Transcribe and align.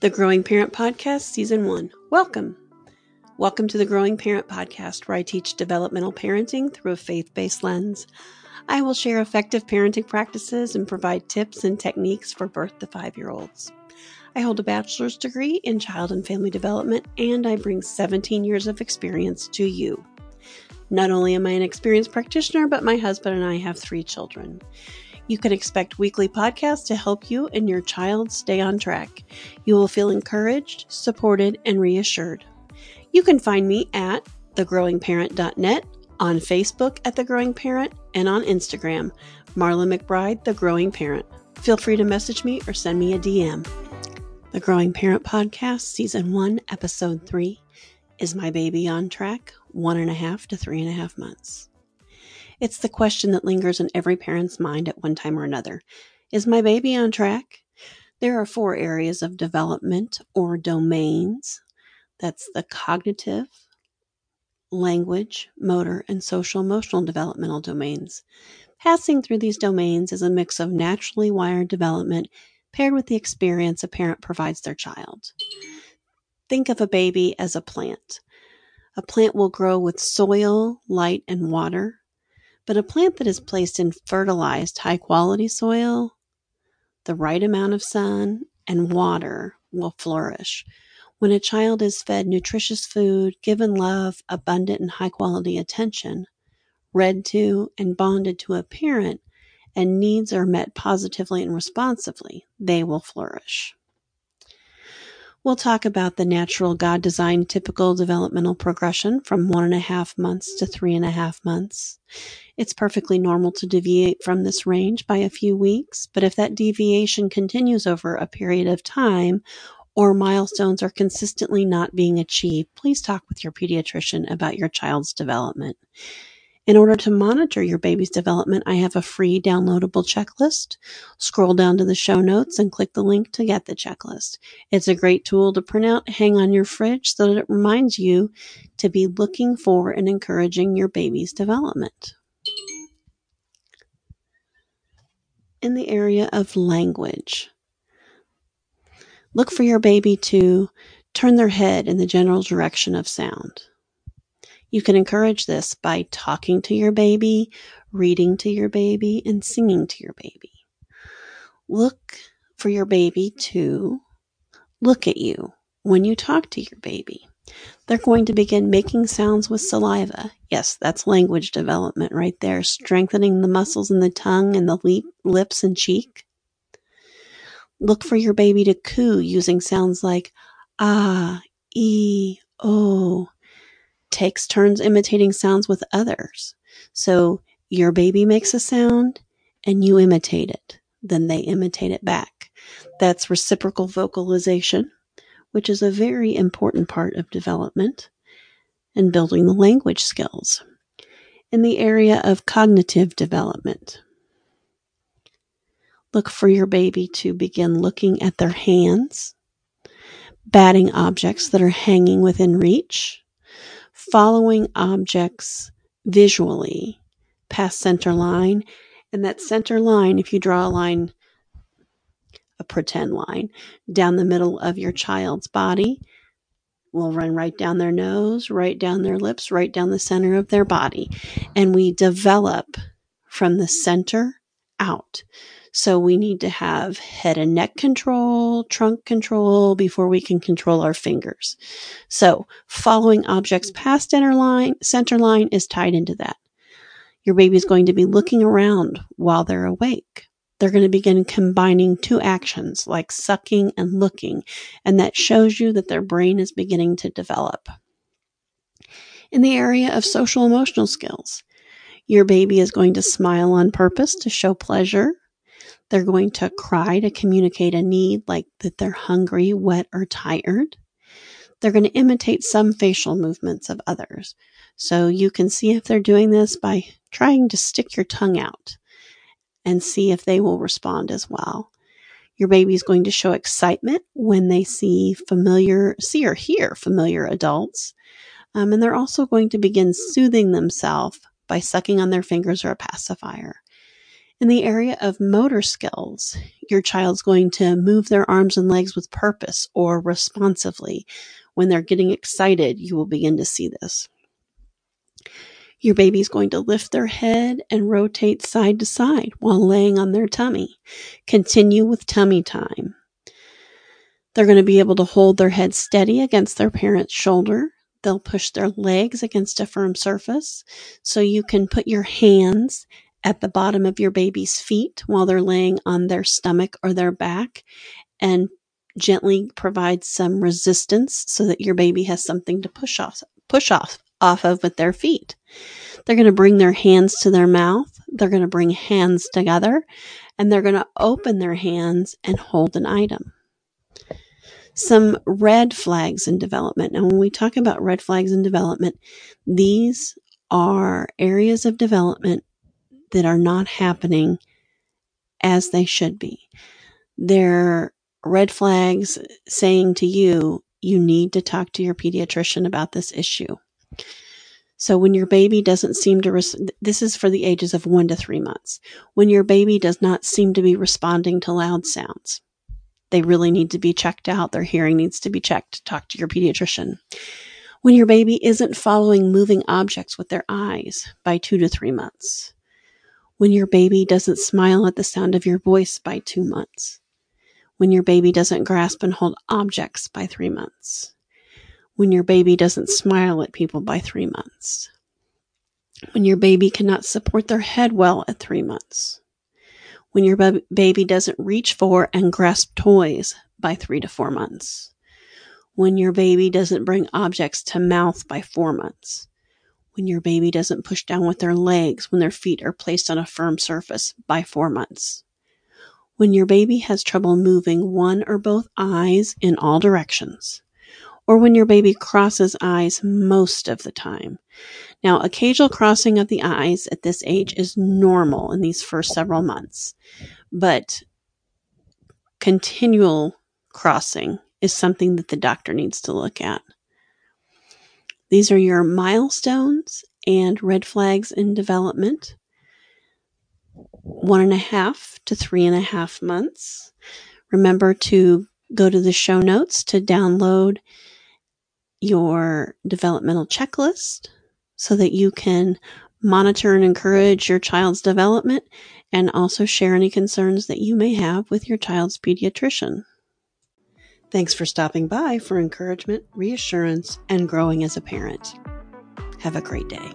The 0.00 0.10
Growing 0.10 0.42
Parent 0.42 0.72
Podcast, 0.72 1.22
Season 1.22 1.66
1. 1.66 1.90
Welcome. 2.10 2.56
Welcome 3.38 3.68
to 3.68 3.78
the 3.78 3.86
Growing 3.86 4.16
Parent 4.16 4.48
Podcast, 4.48 5.06
where 5.06 5.16
I 5.16 5.22
teach 5.22 5.54
developmental 5.54 6.12
parenting 6.12 6.72
through 6.72 6.92
a 6.92 6.96
faith 6.96 7.32
based 7.32 7.62
lens. 7.62 8.06
I 8.68 8.82
will 8.82 8.92
share 8.92 9.20
effective 9.20 9.66
parenting 9.66 10.06
practices 10.06 10.74
and 10.74 10.86
provide 10.86 11.28
tips 11.28 11.64
and 11.64 11.78
techniques 11.78 12.32
for 12.32 12.48
birth 12.48 12.78
to 12.80 12.86
five 12.86 13.16
year 13.16 13.30
olds. 13.30 13.72
I 14.36 14.40
hold 14.40 14.60
a 14.60 14.64
bachelor's 14.64 15.16
degree 15.16 15.60
in 15.64 15.78
child 15.78 16.12
and 16.12 16.26
family 16.26 16.50
development, 16.50 17.06
and 17.16 17.46
I 17.46 17.56
bring 17.56 17.80
17 17.80 18.44
years 18.44 18.66
of 18.66 18.80
experience 18.80 19.48
to 19.48 19.64
you. 19.64 20.04
Not 20.90 21.10
only 21.10 21.34
am 21.34 21.46
I 21.46 21.50
an 21.50 21.62
experienced 21.62 22.12
practitioner, 22.12 22.66
but 22.66 22.84
my 22.84 22.96
husband 22.96 23.36
and 23.36 23.44
I 23.44 23.56
have 23.58 23.78
three 23.78 24.02
children. 24.02 24.60
You 25.26 25.38
can 25.38 25.52
expect 25.52 25.98
weekly 25.98 26.28
podcasts 26.28 26.86
to 26.86 26.96
help 26.96 27.30
you 27.30 27.48
and 27.48 27.68
your 27.68 27.80
child 27.80 28.30
stay 28.30 28.60
on 28.60 28.78
track. 28.78 29.24
You 29.64 29.74
will 29.74 29.88
feel 29.88 30.10
encouraged, 30.10 30.86
supported, 30.88 31.58
and 31.64 31.80
reassured. 31.80 32.44
You 33.12 33.22
can 33.22 33.38
find 33.38 33.66
me 33.66 33.88
at 33.94 34.26
thegrowingparent.net, 34.54 35.84
on 36.20 36.36
Facebook 36.36 36.98
at 37.04 37.16
The 37.16 37.24
Growing 37.24 37.54
Parent, 37.54 37.92
and 38.14 38.28
on 38.28 38.44
Instagram, 38.44 39.10
Marla 39.56 39.98
McBride, 39.98 40.44
The 40.44 40.54
Growing 40.54 40.92
Parent. 40.92 41.26
Feel 41.56 41.76
free 41.76 41.96
to 41.96 42.04
message 42.04 42.44
me 42.44 42.60
or 42.66 42.72
send 42.72 42.98
me 42.98 43.14
a 43.14 43.18
DM. 43.18 43.66
The 44.52 44.60
Growing 44.60 44.92
Parent 44.92 45.24
Podcast, 45.24 45.80
Season 45.80 46.32
1, 46.32 46.60
Episode 46.70 47.26
3 47.26 47.60
Is 48.18 48.34
My 48.34 48.50
Baby 48.50 48.86
on 48.86 49.08
Track? 49.08 49.52
One 49.72 49.96
and 49.96 50.10
a 50.10 50.14
half 50.14 50.46
to 50.48 50.56
three 50.56 50.80
and 50.80 50.88
a 50.88 50.92
half 50.92 51.18
months. 51.18 51.68
It's 52.64 52.78
the 52.78 52.88
question 52.88 53.32
that 53.32 53.44
lingers 53.44 53.78
in 53.78 53.90
every 53.94 54.16
parent's 54.16 54.58
mind 54.58 54.88
at 54.88 55.02
one 55.02 55.14
time 55.14 55.38
or 55.38 55.44
another. 55.44 55.82
Is 56.32 56.46
my 56.46 56.62
baby 56.62 56.96
on 56.96 57.10
track? 57.10 57.62
There 58.20 58.40
are 58.40 58.46
four 58.46 58.74
areas 58.74 59.20
of 59.20 59.36
development 59.36 60.18
or 60.34 60.56
domains. 60.56 61.60
That's 62.20 62.48
the 62.54 62.62
cognitive, 62.62 63.48
language, 64.72 65.50
motor, 65.58 66.06
and 66.08 66.24
social 66.24 66.62
emotional 66.62 67.02
developmental 67.02 67.60
domains. 67.60 68.22
Passing 68.78 69.20
through 69.20 69.40
these 69.40 69.58
domains 69.58 70.10
is 70.10 70.22
a 70.22 70.30
mix 70.30 70.58
of 70.58 70.72
naturally 70.72 71.30
wired 71.30 71.68
development 71.68 72.28
paired 72.72 72.94
with 72.94 73.08
the 73.08 73.14
experience 73.14 73.84
a 73.84 73.88
parent 73.88 74.22
provides 74.22 74.62
their 74.62 74.74
child. 74.74 75.32
Think 76.48 76.70
of 76.70 76.80
a 76.80 76.88
baby 76.88 77.38
as 77.38 77.54
a 77.54 77.60
plant. 77.60 78.20
A 78.96 79.02
plant 79.02 79.34
will 79.34 79.50
grow 79.50 79.78
with 79.78 80.00
soil, 80.00 80.80
light, 80.88 81.24
and 81.28 81.52
water. 81.52 82.00
But 82.66 82.76
a 82.78 82.82
plant 82.82 83.16
that 83.16 83.26
is 83.26 83.40
placed 83.40 83.78
in 83.78 83.92
fertilized, 84.06 84.78
high 84.78 84.96
quality 84.96 85.48
soil, 85.48 86.16
the 87.04 87.14
right 87.14 87.42
amount 87.42 87.74
of 87.74 87.82
sun, 87.82 88.44
and 88.66 88.92
water 88.92 89.56
will 89.70 89.94
flourish. 89.98 90.64
When 91.18 91.30
a 91.30 91.38
child 91.40 91.82
is 91.82 92.02
fed 92.02 92.26
nutritious 92.26 92.86
food, 92.86 93.36
given 93.42 93.74
love, 93.74 94.22
abundant 94.28 94.80
and 94.80 94.90
high 94.92 95.10
quality 95.10 95.58
attention, 95.58 96.26
read 96.92 97.24
to, 97.26 97.70
and 97.76 97.96
bonded 97.96 98.38
to 98.40 98.54
a 98.54 98.62
parent, 98.62 99.20
and 99.76 100.00
needs 100.00 100.32
are 100.32 100.46
met 100.46 100.74
positively 100.74 101.42
and 101.42 101.54
responsively, 101.54 102.46
they 102.58 102.82
will 102.82 103.00
flourish. 103.00 103.74
We'll 105.44 105.56
talk 105.56 105.84
about 105.84 106.16
the 106.16 106.24
natural 106.24 106.74
God 106.74 107.02
designed 107.02 107.50
typical 107.50 107.94
developmental 107.94 108.54
progression 108.54 109.20
from 109.20 109.50
one 109.50 109.64
and 109.64 109.74
a 109.74 109.78
half 109.78 110.16
months 110.16 110.56
to 110.56 110.64
three 110.64 110.94
and 110.94 111.04
a 111.04 111.10
half 111.10 111.44
months. 111.44 111.98
It's 112.56 112.72
perfectly 112.72 113.18
normal 113.18 113.52
to 113.52 113.66
deviate 113.66 114.24
from 114.24 114.42
this 114.42 114.64
range 114.64 115.06
by 115.06 115.18
a 115.18 115.28
few 115.28 115.54
weeks, 115.54 116.08
but 116.14 116.24
if 116.24 116.34
that 116.36 116.54
deviation 116.54 117.28
continues 117.28 117.86
over 117.86 118.14
a 118.14 118.26
period 118.26 118.68
of 118.68 118.82
time 118.82 119.42
or 119.94 120.14
milestones 120.14 120.82
are 120.82 120.88
consistently 120.88 121.66
not 121.66 121.94
being 121.94 122.18
achieved, 122.18 122.74
please 122.74 123.02
talk 123.02 123.24
with 123.28 123.44
your 123.44 123.52
pediatrician 123.52 124.30
about 124.30 124.56
your 124.56 124.70
child's 124.70 125.12
development. 125.12 125.76
In 126.66 126.78
order 126.78 126.96
to 126.96 127.10
monitor 127.10 127.62
your 127.62 127.76
baby's 127.76 128.08
development, 128.08 128.62
I 128.66 128.76
have 128.76 128.96
a 128.96 129.02
free 129.02 129.38
downloadable 129.38 130.02
checklist. 130.02 130.78
Scroll 131.18 131.52
down 131.52 131.76
to 131.76 131.84
the 131.84 131.94
show 131.94 132.22
notes 132.22 132.58
and 132.58 132.72
click 132.72 132.94
the 132.94 133.04
link 133.04 133.32
to 133.32 133.44
get 133.44 133.66
the 133.66 133.74
checklist. 133.74 134.38
It's 134.70 134.88
a 134.88 134.94
great 134.94 135.26
tool 135.26 135.52
to 135.52 135.60
print 135.60 135.84
out, 135.84 136.08
hang 136.08 136.38
on 136.38 136.54
your 136.54 136.64
fridge 136.64 137.14
so 137.14 137.26
that 137.26 137.40
it 137.40 137.50
reminds 137.50 137.98
you 137.98 138.32
to 138.78 138.88
be 138.88 139.06
looking 139.06 139.58
for 139.58 139.90
and 139.90 140.08
encouraging 140.08 140.74
your 140.74 140.88
baby's 140.88 141.34
development. 141.34 142.14
In 145.60 145.74
the 145.74 145.90
area 145.90 146.30
of 146.32 146.56
language, 146.56 147.50
look 149.34 149.50
for 149.50 149.64
your 149.64 149.80
baby 149.80 150.16
to 150.16 150.70
turn 151.12 151.36
their 151.36 151.48
head 151.48 151.88
in 151.88 151.98
the 151.98 152.06
general 152.06 152.40
direction 152.40 152.94
of 152.94 153.06
sound. 153.06 153.64
You 154.74 154.82
can 154.82 154.96
encourage 154.96 155.46
this 155.46 155.74
by 155.74 156.08
talking 156.10 156.60
to 156.62 156.74
your 156.74 156.90
baby, 156.90 157.52
reading 157.92 158.36
to 158.38 158.50
your 158.50 158.68
baby, 158.68 159.22
and 159.24 159.44
singing 159.44 159.86
to 159.86 160.02
your 160.02 160.14
baby. 160.14 160.50
Look 161.68 162.16
for 162.56 162.70
your 162.70 162.84
baby 162.84 163.32
to 163.38 164.00
look 164.80 165.06
at 165.06 165.16
you 165.16 165.52
when 165.84 166.04
you 166.04 166.16
talk 166.16 166.50
to 166.50 166.60
your 166.60 166.80
baby. 166.80 167.28
They're 167.86 167.98
going 167.98 168.24
to 168.24 168.32
begin 168.32 168.68
making 168.68 169.06
sounds 169.06 169.48
with 169.48 169.60
saliva. 169.60 170.32
Yes, 170.50 170.76
that's 170.80 171.06
language 171.06 171.52
development 171.52 172.10
right 172.10 172.34
there, 172.40 172.64
strengthening 172.64 173.42
the 173.42 173.46
muscles 173.46 173.92
in 173.92 174.00
the 174.00 174.10
tongue 174.10 174.56
and 174.56 174.68
the 174.68 175.02
lips 175.22 175.62
and 175.62 175.76
cheek. 175.76 176.24
Look 177.78 178.02
for 178.02 178.16
your 178.16 178.34
baby 178.34 178.64
to 178.64 178.74
coo 178.74 179.20
using 179.20 179.60
sounds 179.60 180.02
like 180.02 180.32
ah, 180.80 181.42
e, 181.76 182.38
o, 182.58 183.28
takes 184.14 184.46
turns 184.46 184.80
imitating 184.80 185.32
sounds 185.32 185.68
with 185.68 185.82
others. 185.92 186.54
So 186.92 187.42
your 187.68 187.92
baby 187.92 188.24
makes 188.24 188.54
a 188.54 188.60
sound 188.60 189.20
and 189.66 189.84
you 189.84 189.98
imitate 189.98 190.50
it. 190.50 190.78
Then 191.02 191.26
they 191.26 191.40
imitate 191.40 191.90
it 191.90 192.04
back. 192.04 192.50
That's 193.00 193.28
reciprocal 193.28 193.88
vocalization, 193.88 194.90
which 195.50 195.68
is 195.68 195.82
a 195.82 195.90
very 195.90 196.34
important 196.34 196.88
part 196.88 197.16
of 197.16 197.28
development 197.30 198.08
and 198.94 199.12
building 199.12 199.46
the 199.46 199.52
language 199.52 200.04
skills. 200.04 200.62
In 201.50 201.62
the 201.62 201.78
area 201.78 202.20
of 202.24 202.46
cognitive 202.46 203.16
development, 203.16 204.00
look 206.12 206.30
for 206.30 206.48
your 206.48 206.66
baby 206.66 207.08
to 207.08 207.34
begin 207.34 207.80
looking 207.80 208.22
at 208.22 208.38
their 208.38 208.50
hands, 208.50 209.34
batting 210.46 210.92
objects 210.92 211.48
that 211.48 211.62
are 211.62 211.70
hanging 211.70 212.22
within 212.22 212.56
reach, 212.58 213.23
following 214.10 214.68
objects 214.74 215.70
visually 216.06 216.98
past 217.48 217.78
center 217.78 218.12
line. 218.12 218.64
And 219.12 219.24
that 219.24 219.40
center 219.40 219.78
line, 219.80 220.18
if 220.18 220.32
you 220.32 220.40
draw 220.40 220.66
a 220.66 220.68
line, 220.68 221.12
a 222.58 222.64
pretend 222.64 223.12
line, 223.12 223.50
down 223.92 224.16
the 224.16 224.24
middle 224.24 224.58
of 224.58 224.78
your 224.78 224.92
child's 224.92 225.46
body, 225.46 226.00
will 226.92 227.12
run 227.12 227.34
right 227.34 227.56
down 227.56 227.78
their 227.78 227.92
nose, 227.92 228.50
right 228.50 228.78
down 228.78 229.02
their 229.02 229.18
lips, 229.18 229.50
right 229.50 229.72
down 229.72 229.90
the 229.90 229.98
center 229.98 230.34
of 230.34 230.48
their 230.48 230.64
body. 230.64 231.10
And 231.54 231.74
we 231.74 231.92
develop 231.92 232.76
from 233.24 233.58
the 233.58 233.68
center 233.68 234.40
out. 234.78 235.22
So 235.76 235.98
we 235.98 236.16
need 236.16 236.40
to 236.42 236.48
have 236.48 236.98
head 236.98 237.36
and 237.36 237.52
neck 237.52 237.74
control, 237.76 238.62
trunk 238.62 239.04
control 239.04 239.74
before 239.74 240.06
we 240.06 240.20
can 240.20 240.38
control 240.38 240.82
our 240.82 240.94
fingers. 240.94 241.56
So 242.08 242.46
following 242.68 243.26
objects 243.26 243.72
past 243.74 244.10
center 244.10 244.34
line, 244.34 244.76
center 244.84 245.18
line 245.18 245.48
is 245.48 245.66
tied 245.66 245.94
into 245.94 246.14
that. 246.14 246.36
Your 247.24 247.34
baby 247.34 247.56
is 247.56 247.64
going 247.64 247.86
to 247.86 247.92
be 247.92 248.04
looking 248.04 248.40
around 248.40 249.00
while 249.16 249.42
they're 249.42 249.64
awake. 249.64 250.28
They're 250.60 250.70
going 250.70 250.84
to 250.84 250.88
begin 250.88 251.24
combining 251.24 251.96
two 251.96 252.20
actions 252.20 252.86
like 252.86 253.10
sucking 253.10 253.72
and 253.76 253.98
looking, 253.98 254.44
and 254.84 255.00
that 255.00 255.16
shows 255.16 255.58
you 255.58 255.72
that 255.72 255.88
their 255.88 256.02
brain 256.02 256.38
is 256.38 256.52
beginning 256.52 256.94
to 256.98 257.10
develop. 257.10 257.68
In 259.32 259.42
the 259.42 259.56
area 259.56 259.92
of 259.92 260.04
social 260.04 260.46
emotional 260.46 260.86
skills, 260.86 261.42
your 262.06 262.24
baby 262.24 262.60
is 262.60 262.70
going 262.70 262.94
to 262.94 263.02
smile 263.02 263.50
on 263.50 263.72
purpose 263.72 264.14
to 264.14 264.30
show 264.30 264.54
pleasure 264.54 265.14
they're 265.90 266.04
going 266.04 266.30
to 266.32 266.50
cry 266.50 267.00
to 267.00 267.10
communicate 267.10 267.74
a 267.74 267.82
need 267.82 268.22
like 268.26 268.46
that 268.60 268.78
they're 268.78 268.90
hungry, 268.92 269.52
wet, 269.52 269.86
or 269.92 270.06
tired. 270.06 270.76
They're 271.60 271.72
going 271.72 271.84
to 271.84 271.90
imitate 271.90 272.42
some 272.42 272.72
facial 272.72 273.16
movements 273.16 273.70
of 273.70 273.80
others. 273.86 274.34
So 274.76 275.08
you 275.08 275.30
can 275.30 275.48
see 275.48 275.72
if 275.72 275.84
they're 275.84 276.00
doing 276.00 276.30
this 276.30 276.56
by 276.56 276.84
trying 277.10 277.48
to 277.50 277.56
stick 277.56 277.96
your 277.96 278.04
tongue 278.04 278.38
out 278.38 278.76
and 279.64 279.82
see 279.82 280.10
if 280.10 280.24
they 280.24 280.40
will 280.40 280.58
respond 280.58 281.10
as 281.10 281.30
well. 281.30 281.70
Your 282.36 282.48
baby 282.48 282.74
is 282.74 282.82
going 282.82 283.04
to 283.04 283.10
show 283.10 283.32
excitement 283.32 284.02
when 284.12 284.48
they 284.48 284.64
see 284.64 285.14
familiar, 285.14 285.94
see 286.00 286.26
or 286.26 286.34
hear 286.34 286.74
familiar 286.74 287.26
adults. 287.26 287.94
Um, 288.54 288.72
and 288.72 288.82
they're 288.82 288.94
also 288.94 289.26
going 289.26 289.48
to 289.50 289.58
begin 289.58 289.92
soothing 289.94 290.52
themselves 290.52 291.20
by 291.46 291.60
sucking 291.60 292.00
on 292.00 292.10
their 292.10 292.22
fingers 292.22 292.64
or 292.64 292.70
a 292.70 292.76
pacifier. 292.76 293.56
In 294.40 294.48
the 294.48 294.64
area 294.64 294.98
of 295.00 295.20
motor 295.20 295.62
skills, 295.62 296.36
your 296.68 296.82
child's 296.82 297.22
going 297.22 297.50
to 297.52 297.76
move 297.76 298.08
their 298.08 298.28
arms 298.30 298.56
and 298.56 298.68
legs 298.68 298.96
with 298.96 299.10
purpose 299.10 299.68
or 299.74 300.00
responsively. 300.00 301.06
When 301.54 301.68
they're 301.68 301.82
getting 301.82 302.10
excited, 302.10 302.78
you 302.80 302.96
will 302.96 303.06
begin 303.06 303.36
to 303.38 303.44
see 303.44 303.70
this. 303.80 304.08
Your 305.80 305.94
baby's 305.94 306.28
going 306.28 306.50
to 306.50 306.60
lift 306.60 306.92
their 306.92 307.06
head 307.06 307.60
and 307.70 307.88
rotate 307.90 308.42
side 308.42 308.80
to 308.80 308.86
side 308.86 309.32
while 309.38 309.64
laying 309.64 309.98
on 309.98 310.12
their 310.12 310.26
tummy. 310.26 310.76
Continue 311.26 311.84
with 311.84 312.06
tummy 312.06 312.42
time. 312.42 312.94
They're 314.34 314.46
going 314.46 314.58
to 314.58 314.64
be 314.64 314.80
able 314.80 314.96
to 314.96 315.04
hold 315.04 315.36
their 315.36 315.50
head 315.50 315.74
steady 315.74 316.20
against 316.20 316.58
their 316.58 316.70
parent's 316.70 317.14
shoulder. 317.14 317.70
They'll 318.02 318.20
push 318.20 318.50
their 318.50 318.68
legs 318.70 319.22
against 319.22 319.60
a 319.60 319.66
firm 319.66 319.94
surface. 319.94 320.64
So 321.02 321.20
you 321.20 321.42
can 321.42 321.68
put 321.68 321.86
your 321.86 322.02
hands 322.02 322.86
at 323.24 323.40
the 323.40 323.48
bottom 323.48 323.86
of 323.86 323.98
your 323.98 324.10
baby's 324.10 324.60
feet 324.60 325.02
while 325.06 325.26
they're 325.26 325.42
laying 325.42 325.78
on 325.86 326.06
their 326.06 326.22
stomach 326.22 326.76
or 326.82 326.92
their 326.92 327.10
back 327.10 327.64
and 328.20 328.48
gently 328.98 329.50
provide 329.56 330.04
some 330.04 330.40
resistance 330.40 331.24
so 331.26 331.46
that 331.46 331.60
your 331.60 331.74
baby 331.74 332.04
has 332.04 332.22
something 332.22 332.62
to 332.62 332.68
push 332.68 333.00
off 333.00 333.22
push 333.48 333.70
off 333.70 333.98
off 334.20 334.44
of 334.44 334.62
with 334.62 334.76
their 334.76 334.92
feet. 334.92 335.36
They're 336.04 336.16
going 336.16 336.26
to 336.26 336.32
bring 336.32 336.58
their 336.58 336.72
hands 336.72 337.16
to 337.20 337.30
their 337.30 337.46
mouth. 337.46 337.90
They're 338.08 338.28
going 338.30 338.42
to 338.42 338.48
bring 338.48 338.70
hands 338.70 339.28
together 339.32 339.84
and 340.38 340.50
they're 340.50 340.62
going 340.62 340.74
to 340.74 340.86
open 340.98 341.38
their 341.38 341.54
hands 341.54 342.14
and 342.24 342.38
hold 342.38 342.76
an 342.76 342.86
item. 342.86 343.32
Some 344.74 345.18
red 345.26 345.74
flags 345.74 346.26
in 346.26 346.38
development. 346.38 346.94
And 346.94 347.06
when 347.06 347.18
we 347.18 347.30
talk 347.30 347.56
about 347.56 347.82
red 347.82 348.02
flags 348.02 348.32
in 348.32 348.42
development, 348.42 348.98
these 349.46 350.16
are 350.50 351.08
areas 351.18 351.64
of 351.64 351.78
development 351.78 352.44
that 353.14 353.24
are 353.24 353.38
not 353.38 353.66
happening 353.68 354.38
as 355.40 355.70
they 355.70 355.84
should 355.84 356.18
be. 356.18 356.40
They're 357.16 357.92
red 358.24 358.50
flags 358.50 359.18
saying 359.48 359.94
to 359.94 360.06
you, 360.06 360.64
you 360.80 360.98
need 360.98 361.32
to 361.32 361.40
talk 361.40 361.70
to 361.72 361.82
your 361.82 361.94
pediatrician 361.94 362.66
about 362.66 362.92
this 362.92 363.12
issue. 363.12 363.56
So 364.76 364.98
when 364.98 365.14
your 365.14 365.26
baby 365.26 365.62
doesn't 365.62 365.94
seem 365.94 366.20
to, 366.22 366.32
res- 366.32 366.56
this 366.82 367.00
is 367.02 367.16
for 367.16 367.30
the 367.30 367.44
ages 367.44 367.72
of 367.72 367.86
one 367.86 368.08
to 368.08 368.16
three 368.16 368.40
months. 368.40 368.80
When 369.14 369.28
your 369.28 369.44
baby 369.44 369.78
does 369.78 370.02
not 370.02 370.24
seem 370.24 370.52
to 370.54 370.62
be 370.62 370.76
responding 370.76 371.40
to 371.40 371.52
loud 371.52 371.86
sounds, 371.86 372.42
they 373.10 373.22
really 373.22 373.52
need 373.52 373.70
to 373.70 373.78
be 373.78 373.92
checked 373.92 374.28
out. 374.28 374.50
Their 374.50 374.64
hearing 374.64 374.96
needs 374.96 375.20
to 375.20 375.30
be 375.30 375.40
checked. 375.40 375.84
Talk 375.84 376.08
to 376.08 376.18
your 376.18 376.28
pediatrician. 376.28 376.98
When 377.82 377.94
your 377.94 378.06
baby 378.06 378.44
isn't 378.44 378.76
following 378.76 379.30
moving 379.30 379.62
objects 379.68 380.18
with 380.18 380.30
their 380.30 380.44
eyes 380.48 381.06
by 381.22 381.38
two 381.38 381.58
to 381.58 381.68
three 381.68 381.92
months. 381.92 382.53
When 383.38 383.52
your 383.52 383.66
baby 383.66 384.04
doesn't 384.04 384.38
smile 384.38 384.86
at 384.86 384.96
the 384.96 385.04
sound 385.04 385.34
of 385.34 385.46
your 385.46 385.58
voice 385.58 385.98
by 385.98 386.20
two 386.20 386.44
months. 386.44 387.00
When 387.76 387.90
your 387.90 388.02
baby 388.02 388.32
doesn't 388.32 388.64
grasp 388.64 389.02
and 389.02 389.12
hold 389.12 389.36
objects 389.48 390.08
by 390.08 390.26
three 390.26 390.50
months 390.50 391.14
when 391.96 392.10
your 392.10 392.24
baby 392.24 392.56
doesn't 392.56 392.88
smile 392.88 393.42
at 393.42 393.52
people 393.52 393.80
by 393.80 393.98
three 394.00 394.26
months, 394.26 394.88
when 396.12 396.24
your 396.24 396.36
baby 396.36 396.70
cannot 396.70 397.04
support 397.04 397.46
their 397.48 397.60
head 397.60 397.92
well 397.92 398.24
at 398.26 398.40
three 398.40 398.62
months, 398.62 399.20
when 400.10 400.24
your 400.24 400.36
baby 400.72 401.04
doesn't 401.04 401.38
reach 401.38 401.74
for 401.74 402.08
and 402.12 402.32
grasp 402.32 402.74
toys 402.74 403.34
by 403.60 403.74
three 403.74 404.00
to 404.00 404.08
four 404.08 404.30
months, 404.30 404.92
when 405.74 405.96
your 405.96 406.12
baby 406.12 406.50
doesn't 406.50 406.84
bring 406.84 407.08
objects 407.12 407.62
to 407.62 407.78
mouth 407.78 408.26
by 408.26 408.42
four 408.42 408.72
months, 408.72 409.28
when 409.94 410.06
your 410.06 410.20
baby 410.20 410.50
doesn't 410.50 410.84
push 410.84 411.04
down 411.04 411.26
with 411.26 411.38
their 411.38 411.54
legs 411.54 412.10
when 412.10 412.20
their 412.20 412.30
feet 412.30 412.62
are 412.62 412.72
placed 412.72 413.10
on 413.10 413.18
a 413.18 413.26
firm 413.26 413.58
surface 413.58 414.14
by 414.26 414.42
four 414.42 414.68
months, 414.68 415.24
when 416.16 416.32
your 416.32 416.46
baby 416.46 416.78
has 416.78 417.02
trouble 417.02 417.36
moving 417.36 417.92
one 417.92 418.24
or 418.26 418.38
both 418.38 418.68
eyes 418.76 419.34
in 419.40 419.56
all 419.56 419.80
directions, 419.80 420.62
or 421.26 421.38
when 421.38 421.54
your 421.54 421.66
baby 421.66 421.94
crosses 421.94 422.56
eyes 422.60 423.02
most 423.02 423.68
of 423.68 423.82
the 423.82 423.92
time. 423.92 424.38
Now, 425.02 425.20
occasional 425.20 425.68
crossing 425.68 426.18
of 426.18 426.28
the 426.28 426.42
eyes 426.42 426.86
at 426.88 427.02
this 427.02 427.22
age 427.26 427.54
is 427.56 427.76
normal 427.76 428.52
in 428.52 428.60
these 428.60 428.82
first 428.82 429.12
several 429.12 429.42
months, 429.42 429.94
but 430.52 431.02
continual 432.40 433.40
crossing 433.70 434.38
is 434.60 434.72
something 434.72 435.16
that 435.16 435.28
the 435.28 435.36
doctor 435.36 435.74
needs 435.74 436.00
to 436.02 436.12
look 436.12 436.40
at. 436.40 436.62
These 438.34 438.50
are 438.50 438.58
your 438.58 438.82
milestones 438.82 440.04
and 440.26 440.60
red 440.60 440.84
flags 440.84 441.30
in 441.30 441.54
development. 441.54 442.34
One 444.02 444.40
and 444.40 444.52
a 444.52 444.56
half 444.56 445.20
to 445.26 445.36
three 445.36 445.64
and 445.64 445.76
a 445.76 445.80
half 445.80 446.20
months. 446.20 446.90
Remember 447.52 447.94
to 447.94 448.48
go 448.74 448.90
to 448.90 449.00
the 449.00 449.12
show 449.12 449.38
notes 449.40 449.84
to 449.84 450.00
download 450.00 450.78
your 452.00 452.74
developmental 452.84 453.46
checklist 453.46 454.26
so 454.74 454.96
that 454.96 455.12
you 455.12 455.30
can 455.30 455.78
monitor 456.20 456.74
and 456.74 456.84
encourage 456.84 457.48
your 457.48 457.60
child's 457.60 458.02
development 458.02 458.64
and 459.12 459.30
also 459.30 459.64
share 459.64 459.94
any 459.94 460.10
concerns 460.10 460.66
that 460.66 460.80
you 460.80 460.96
may 460.96 461.14
have 461.14 461.48
with 461.52 461.68
your 461.68 461.78
child's 461.78 462.18
pediatrician. 462.18 463.04
Thanks 464.34 464.52
for 464.52 464.66
stopping 464.66 465.06
by 465.06 465.38
for 465.38 465.60
encouragement, 465.60 466.24
reassurance, 466.34 467.20
and 467.28 467.48
growing 467.48 467.84
as 467.84 467.96
a 467.96 468.00
parent. 468.00 468.58
Have 469.38 469.54
a 469.54 469.60
great 469.60 469.86
day. 469.86 470.10